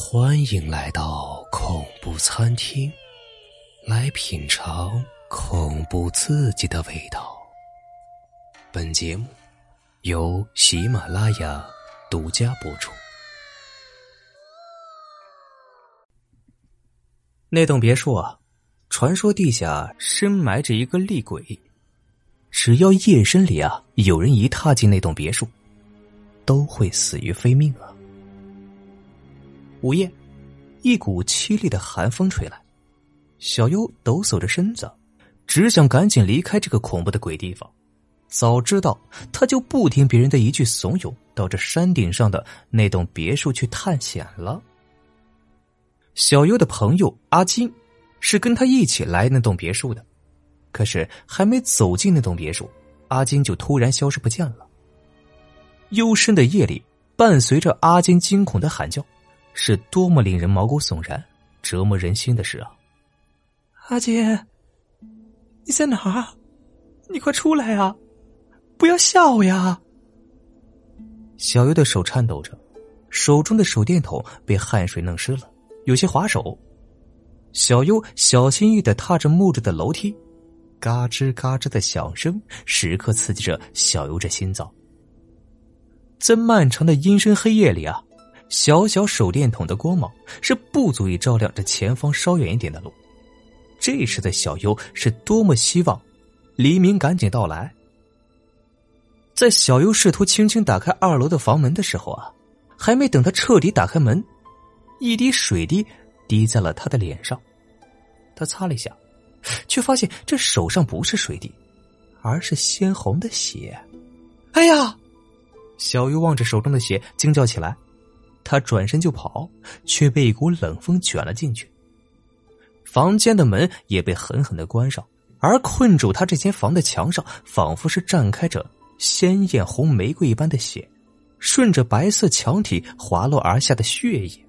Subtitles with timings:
[0.00, 2.90] 欢迎来到恐怖餐厅，
[3.84, 7.36] 来品尝恐怖刺激的味道。
[8.70, 9.26] 本节目
[10.02, 11.66] 由喜马拉雅
[12.08, 12.92] 独家播出。
[17.48, 18.38] 那栋别墅啊，
[18.88, 21.60] 传说地下深埋着一个厉鬼，
[22.52, 25.46] 只要夜深里啊，有人一踏进那栋别墅，
[26.46, 27.87] 都会死于非命啊。
[29.80, 30.10] 午夜，
[30.82, 32.60] 一股凄厉的寒风吹来，
[33.38, 34.90] 小优抖擞着身子，
[35.46, 37.70] 只想赶紧离开这个恐怖的鬼地方。
[38.26, 38.98] 早知道，
[39.32, 44.60] 他就不听别人的一句怂恿，到这山顶上的那栋别墅去探险了。
[46.14, 47.72] 小优的朋友阿金
[48.18, 50.04] 是跟他一起来那栋别墅的，
[50.72, 52.68] 可是还没走进那栋别墅，
[53.06, 54.66] 阿金就突然消失不见了。
[55.90, 56.82] 幽深的夜里，
[57.16, 59.02] 伴随着阿金惊恐的喊叫。
[59.60, 61.22] 是多么令人毛骨悚然、
[61.62, 62.70] 折磨人心的事啊！
[63.88, 64.38] 阿杰，
[65.64, 66.24] 你在哪儿？
[67.10, 67.92] 你快出来啊！
[68.78, 69.76] 不要吓我呀！
[71.38, 72.56] 小优的手颤抖着，
[73.10, 75.50] 手中的手电筒被汗水弄湿了，
[75.86, 76.56] 有些滑手。
[77.52, 80.16] 小优小心翼翼的踏着木质的楼梯，
[80.78, 84.72] 嘎吱嘎吱的响声时刻刺激着小优这心脏。
[86.20, 88.00] 在漫长的阴深黑夜里啊！
[88.48, 90.10] 小小手电筒的光芒
[90.40, 92.92] 是不足以照亮这前方稍远一点的路。
[93.78, 96.00] 这时的小优是多么希望
[96.56, 97.72] 黎明赶紧到来。
[99.34, 102.32] 在小优试图轻轻打开二楼的房门的时候啊，
[102.76, 104.22] 还没等他彻底打开门，
[104.98, 105.86] 一滴水滴
[106.26, 107.40] 滴在了他的脸上。
[108.34, 108.90] 他擦了一下，
[109.68, 111.52] 却发现这手上不是水滴，
[112.20, 113.78] 而是鲜红的血。
[114.52, 114.96] 哎呀！
[115.76, 117.76] 小优望着手中的血，惊叫起来。
[118.48, 119.46] 他转身就跑，
[119.84, 121.70] 却被一股冷风卷了进去。
[122.86, 125.04] 房间的门也被狠狠的关上，
[125.38, 128.64] 而困住他这间房的墙上，仿佛是绽开着
[128.96, 130.88] 鲜艳红玫瑰一般的血，
[131.38, 134.44] 顺着白色墙体滑落而下的血液。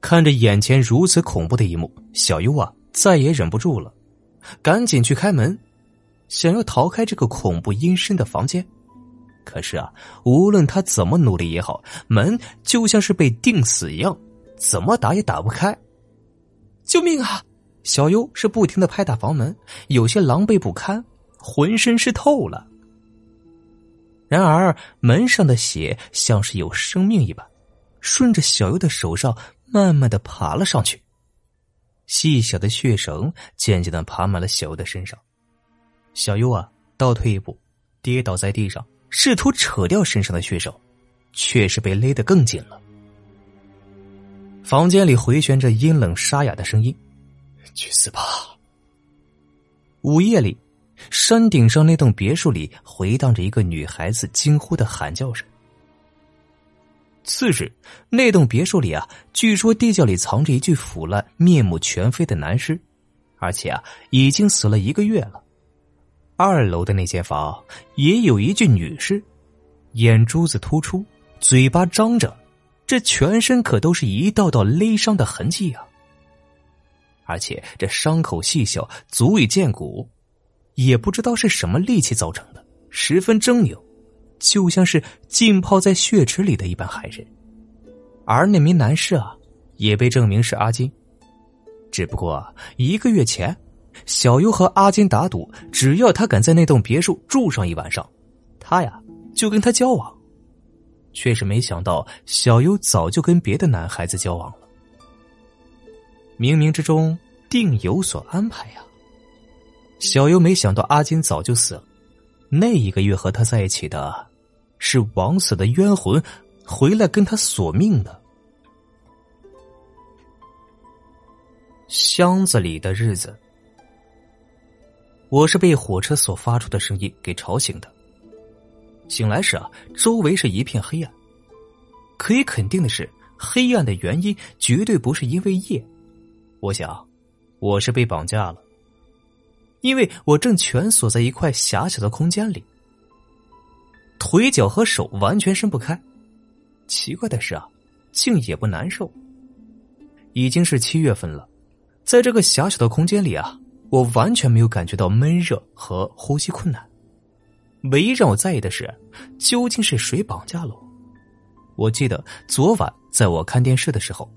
[0.00, 3.94] 看着眼前如此恐怖的一幕，小优啊再也忍不住了，
[4.62, 5.56] 赶紧去开门，
[6.26, 8.66] 想要逃开这个恐怖阴森的房间。
[9.48, 9.90] 可是啊，
[10.24, 14.14] 无论他怎么努力也好，门就像是被钉死一样，
[14.58, 15.74] 怎么打也打不开。
[16.84, 17.42] 救命啊！
[17.82, 21.02] 小优是不停的拍打房门，有些狼狈不堪，
[21.38, 22.66] 浑身湿透了。
[24.28, 27.46] 然而门上的血像是有生命一般，
[28.02, 29.34] 顺着小优的手上
[29.64, 31.02] 慢慢的爬了上去。
[32.06, 35.18] 细小的血绳渐渐的爬满了小优的身上，
[36.12, 37.58] 小优啊，倒退一步，
[38.02, 38.84] 跌倒在地上。
[39.10, 40.80] 试图扯掉身上的血手，
[41.32, 42.80] 却是被勒得更紧了。
[44.62, 46.94] 房间里回旋着阴冷沙哑的声音
[47.74, 48.20] ：“去死吧！”
[50.02, 50.56] 午夜里，
[51.10, 55.46] 山顶上那栋别墅里回荡着一个女孩子惊呼的喊叫声。
[57.24, 57.70] 次日，
[58.10, 62.78] 那栋别墅里啊，据说地窖里藏着一具腐烂、面目全非的男尸，
[63.38, 65.42] 而且啊，已经死了一个月了。
[66.38, 67.60] 二楼的那间房
[67.96, 69.20] 也有一具女尸，
[69.94, 71.04] 眼珠子突出，
[71.40, 72.32] 嘴巴张着，
[72.86, 75.84] 这全身可都是一道道勒伤的痕迹啊！
[77.24, 80.08] 而且这伤口细小，足以见骨，
[80.76, 83.76] 也不知道是什么利器造成的，十分狰狞，
[84.38, 87.26] 就像是浸泡在血池里的一般骇人。
[88.24, 89.34] 而那名男士啊，
[89.74, 90.88] 也被证明是阿金，
[91.90, 93.56] 只不过一个月前。
[94.06, 98.08] 小优和阿金打赌，只要他敢在那栋别墅住上一晚上，
[98.58, 99.00] 他呀
[99.34, 100.14] 就跟他交往。
[101.12, 104.68] 却是没想到，小优早就跟别的男孩子交往了。
[106.38, 108.82] 冥冥之中定有所安排呀。
[109.98, 111.82] 小优没想到阿金早就死了，
[112.48, 114.14] 那一个月和他在一起的，
[114.78, 116.22] 是枉死的冤魂
[116.64, 118.22] 回来跟他索命的。
[121.88, 123.36] 箱子里的日子。
[125.30, 127.92] 我是被火车所发出的声音给吵醒的。
[129.08, 131.12] 醒来时啊，周围是一片黑暗。
[132.16, 135.84] 可以肯定的是，黑暗的原因绝对不是因为夜。
[136.60, 137.06] 我想，
[137.58, 138.56] 我是被绑架了，
[139.82, 142.64] 因为我正蜷缩在一块狭小的空间里，
[144.18, 145.98] 腿脚和手完全伸不开。
[146.86, 147.68] 奇怪的是啊，
[148.12, 149.10] 竟也不难受。
[150.32, 151.48] 已经是七月份了，
[152.02, 153.58] 在这个狭小的空间里啊。
[153.90, 156.86] 我完全没有感觉到闷热和呼吸困难，
[157.90, 158.92] 唯一让我在意的是，
[159.38, 160.84] 究竟是谁绑架了我？
[161.76, 164.30] 我记得昨晚在我看电视的时候，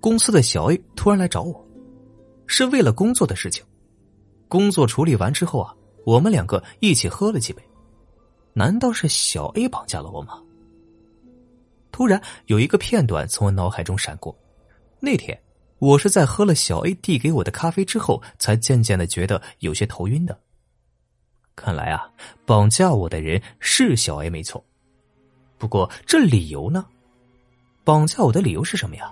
[0.00, 1.64] 公司的小 A 突然来找我，
[2.46, 3.64] 是为了工作的事情。
[4.48, 7.62] 工作处理完之后啊，我们两个一起喝了几杯。
[8.52, 10.42] 难道是小 A 绑架了我吗？
[11.92, 14.36] 突然有一个片段从我脑海中闪过。
[14.98, 15.40] 那天
[15.80, 20.38] 我是在喝了小 A 递给我的咖啡之后，才渐渐的觉得有些头晕的。
[21.56, 22.06] 看来啊，
[22.44, 24.62] 绑架我的人是小 A 没错。
[25.56, 26.84] 不过这理由呢？
[27.82, 29.10] 绑架我的理由是什么呀？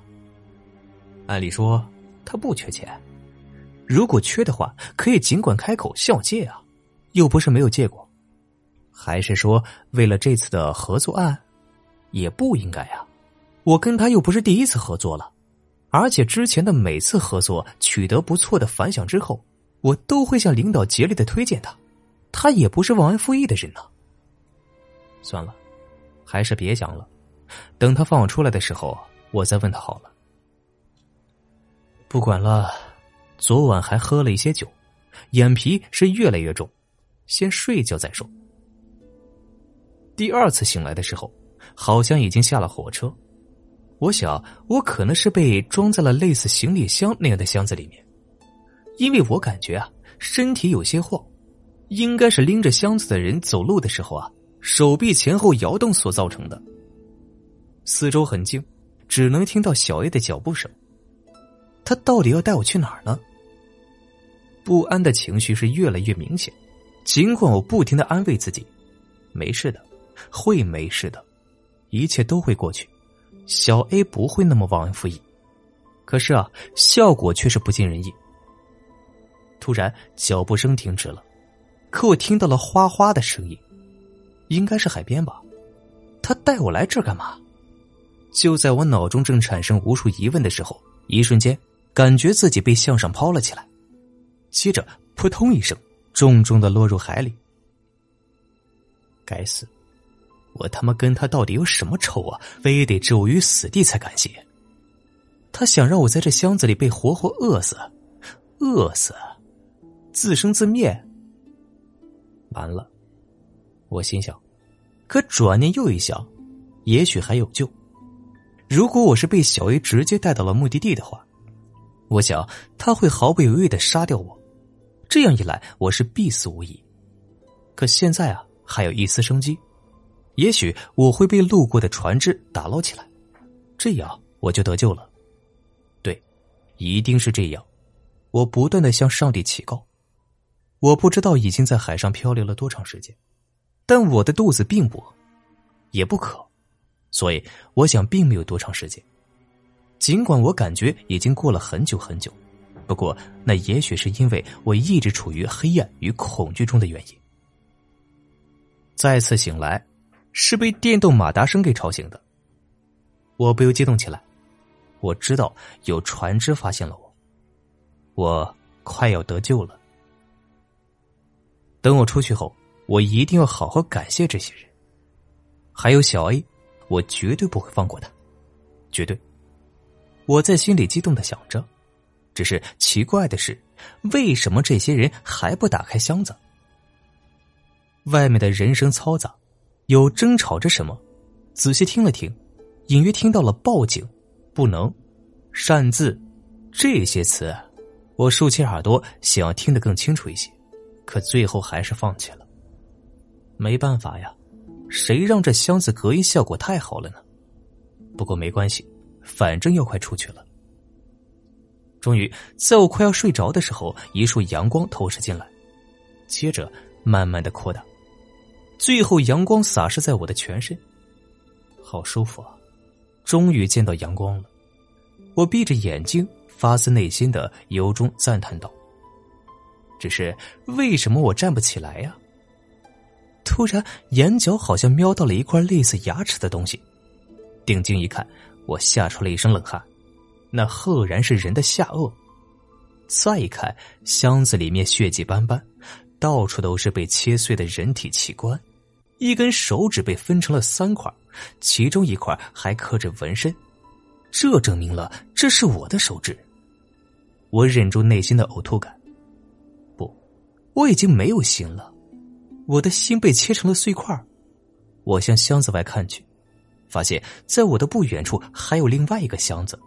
[1.26, 1.82] 按理说
[2.22, 3.00] 他不缺钱，
[3.86, 6.60] 如果缺的话，可以尽管开口向我借啊，
[7.12, 8.06] 又不是没有借过。
[8.92, 11.38] 还是说为了这次的合作案，
[12.10, 13.06] 也不应该啊！
[13.64, 15.30] 我跟他又不是第一次合作了，
[15.90, 19.42] 而且之前的每次合作取得不错的反响之后，
[19.80, 21.74] 我都会向领导竭力的推荐他。
[22.30, 23.80] 他也不是忘恩负义的人呢。
[25.22, 25.54] 算了，
[26.24, 27.08] 还是别讲了。
[27.78, 28.96] 等他放我出来的时候，
[29.30, 30.10] 我再问他好了。
[32.06, 32.70] 不管了，
[33.38, 34.66] 昨晚还喝了一些酒，
[35.30, 36.68] 眼皮是越来越重，
[37.26, 38.28] 先睡觉再说。
[40.16, 41.32] 第二次醒来的时候，
[41.74, 43.12] 好像已经下了火车。
[43.98, 48.04] 我想，我可能是被装在了类似行李箱那样的箱子里面，
[48.98, 51.20] 因为我感觉啊，身体有些晃，
[51.88, 54.30] 应该是拎着箱子的人走路的时候啊，
[54.60, 56.60] 手臂前后摇动所造成的。
[57.84, 58.62] 四周很静，
[59.08, 60.70] 只能听到小 A 的脚步声。
[61.84, 63.18] 他到底要带我去哪儿呢？
[64.62, 66.52] 不安的情绪是越来越明显，
[67.02, 68.64] 尽管我不停的安慰自己，
[69.32, 69.80] 没事的。
[70.30, 71.24] 会没事的，
[71.90, 72.88] 一切都会过去。
[73.48, 75.20] 小 A 不会那么忘恩负义，
[76.04, 78.12] 可是啊，效果却是不尽人意。
[79.58, 81.24] 突然，脚步声停止了，
[81.90, 83.58] 可我听到了哗哗的声音，
[84.48, 85.40] 应该是海边吧？
[86.22, 87.38] 他带我来这儿干嘛？
[88.30, 91.58] 就在我脑中正产生无数疑问的时候，一瞬间
[91.94, 93.66] 感觉自己被向上抛了起来，
[94.50, 95.76] 接着扑通一声，
[96.12, 97.34] 重重的落入海里。
[99.24, 99.66] 该死！
[100.58, 102.40] 我他妈跟他到底有什么仇啊？
[102.62, 104.30] 非得置我于死地才甘心？
[105.52, 107.76] 他想让我在这箱子里被活活饿死，
[108.58, 109.14] 饿死，
[110.12, 111.04] 自生自灭。
[112.50, 112.88] 完了，
[113.88, 114.38] 我心想，
[115.06, 116.26] 可转念又一想，
[116.84, 117.68] 也许还有救。
[118.68, 121.24] 如果我是被小 A 直接带到了目的地的话，
[122.08, 124.38] 我想他会毫不犹豫的杀掉我。
[125.08, 126.82] 这样一来，我是必死无疑。
[127.74, 129.58] 可现在啊，还有一丝生机。
[130.38, 133.04] 也许我会被路过的船只打捞起来，
[133.76, 135.10] 这样我就得救了。
[136.00, 136.22] 对，
[136.76, 137.64] 一定是这样。
[138.30, 139.84] 我不断的向上帝祈告。
[140.78, 143.12] 我不知道已经在海上漂流了多长时间，
[143.84, 145.12] 但我的肚子并不饿，
[145.90, 146.38] 也不渴，
[147.10, 147.44] 所以
[147.74, 149.02] 我想并没有多长时间。
[149.98, 152.32] 尽管我感觉已经过了很久很久，
[152.86, 157.18] 不过那也许是因为我一直处于黑暗与恐惧中的原因。
[158.94, 159.84] 再次醒来。
[160.32, 162.20] 是被电动马达声给吵醒的，
[163.36, 164.22] 我不由激动起来。
[165.00, 165.54] 我知道
[165.84, 167.14] 有船只发现了我，
[168.14, 169.78] 我快要得救了。
[171.80, 172.54] 等我出去后，
[172.86, 174.64] 我一定要好好感谢这些人，
[175.72, 176.44] 还有小 A，
[176.88, 178.10] 我绝对不会放过他，
[178.90, 179.18] 绝对。
[180.26, 181.64] 我在心里激动的想着，
[182.34, 183.56] 只是奇怪的是，
[184.12, 186.34] 为什么这些人还不打开箱子？
[188.06, 189.32] 外面的人声嘈杂。
[189.88, 191.00] 有争吵着什么？
[191.54, 192.30] 仔细听了听，
[192.88, 194.06] 隐约听到了“报警
[194.52, 194.92] ”“不能
[195.50, 196.18] ”“擅自”
[196.70, 197.56] 这些词。
[198.16, 200.50] 我竖起耳朵，想要听得更清楚一些，
[201.06, 202.46] 可最后还是放弃了。
[203.56, 204.30] 没办法呀，
[204.90, 207.16] 谁让这箱子隔音效果太好了呢？
[208.14, 208.86] 不过没关系，
[209.22, 210.44] 反正要快出去了。
[211.98, 215.48] 终于，在我快要睡着的时候，一束阳光透射进来，
[216.26, 216.70] 接着
[217.04, 217.82] 慢慢的扩大。
[218.78, 220.78] 最后，阳光洒射在我的全身，
[221.82, 222.54] 好舒服啊！
[223.24, 224.44] 终于见到阳光了。
[225.34, 228.72] 我闭着眼睛，发自内心的由衷赞叹道
[229.98, 230.34] ：“只是
[230.66, 232.16] 为什么我站不起来呀？”
[233.44, 236.80] 突然，眼角好像瞄到了一块类似牙齿的东西，
[237.66, 238.26] 定睛一看，
[238.66, 239.82] 我吓出了一身冷汗。
[240.50, 242.10] 那赫然是人的下颚。
[243.08, 245.60] 再一看，箱子里面血迹斑斑，
[246.18, 248.58] 到处都是被切碎的人体器官。
[249.18, 251.12] 一根手指被分成了三块，
[251.60, 253.54] 其中一块还刻着纹身，
[254.30, 256.38] 这证明了这是我的手指。
[257.50, 258.94] 我忍住内心的呕吐感，
[259.96, 260.14] 不，
[260.74, 261.92] 我已经没有心了，
[262.66, 264.18] 我的心被切成了碎块。
[265.04, 266.22] 我向箱子外看去，
[266.88, 269.80] 发现在我的不远处还有另外一个箱子，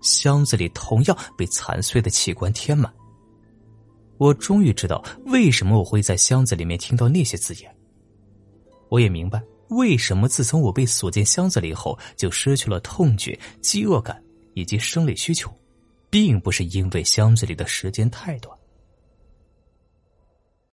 [0.00, 2.92] 箱子里同样被残碎的器官填满。
[4.18, 7.76] 我终于知道为什么我会在箱子里面听到那些字眼。
[8.88, 14.22] 我也明白为什么自从我被锁进箱子里后，就失去了痛觉、饥饿感
[14.54, 15.52] 以及生理需求，
[16.08, 18.55] 并不是因为箱子里的时间太短。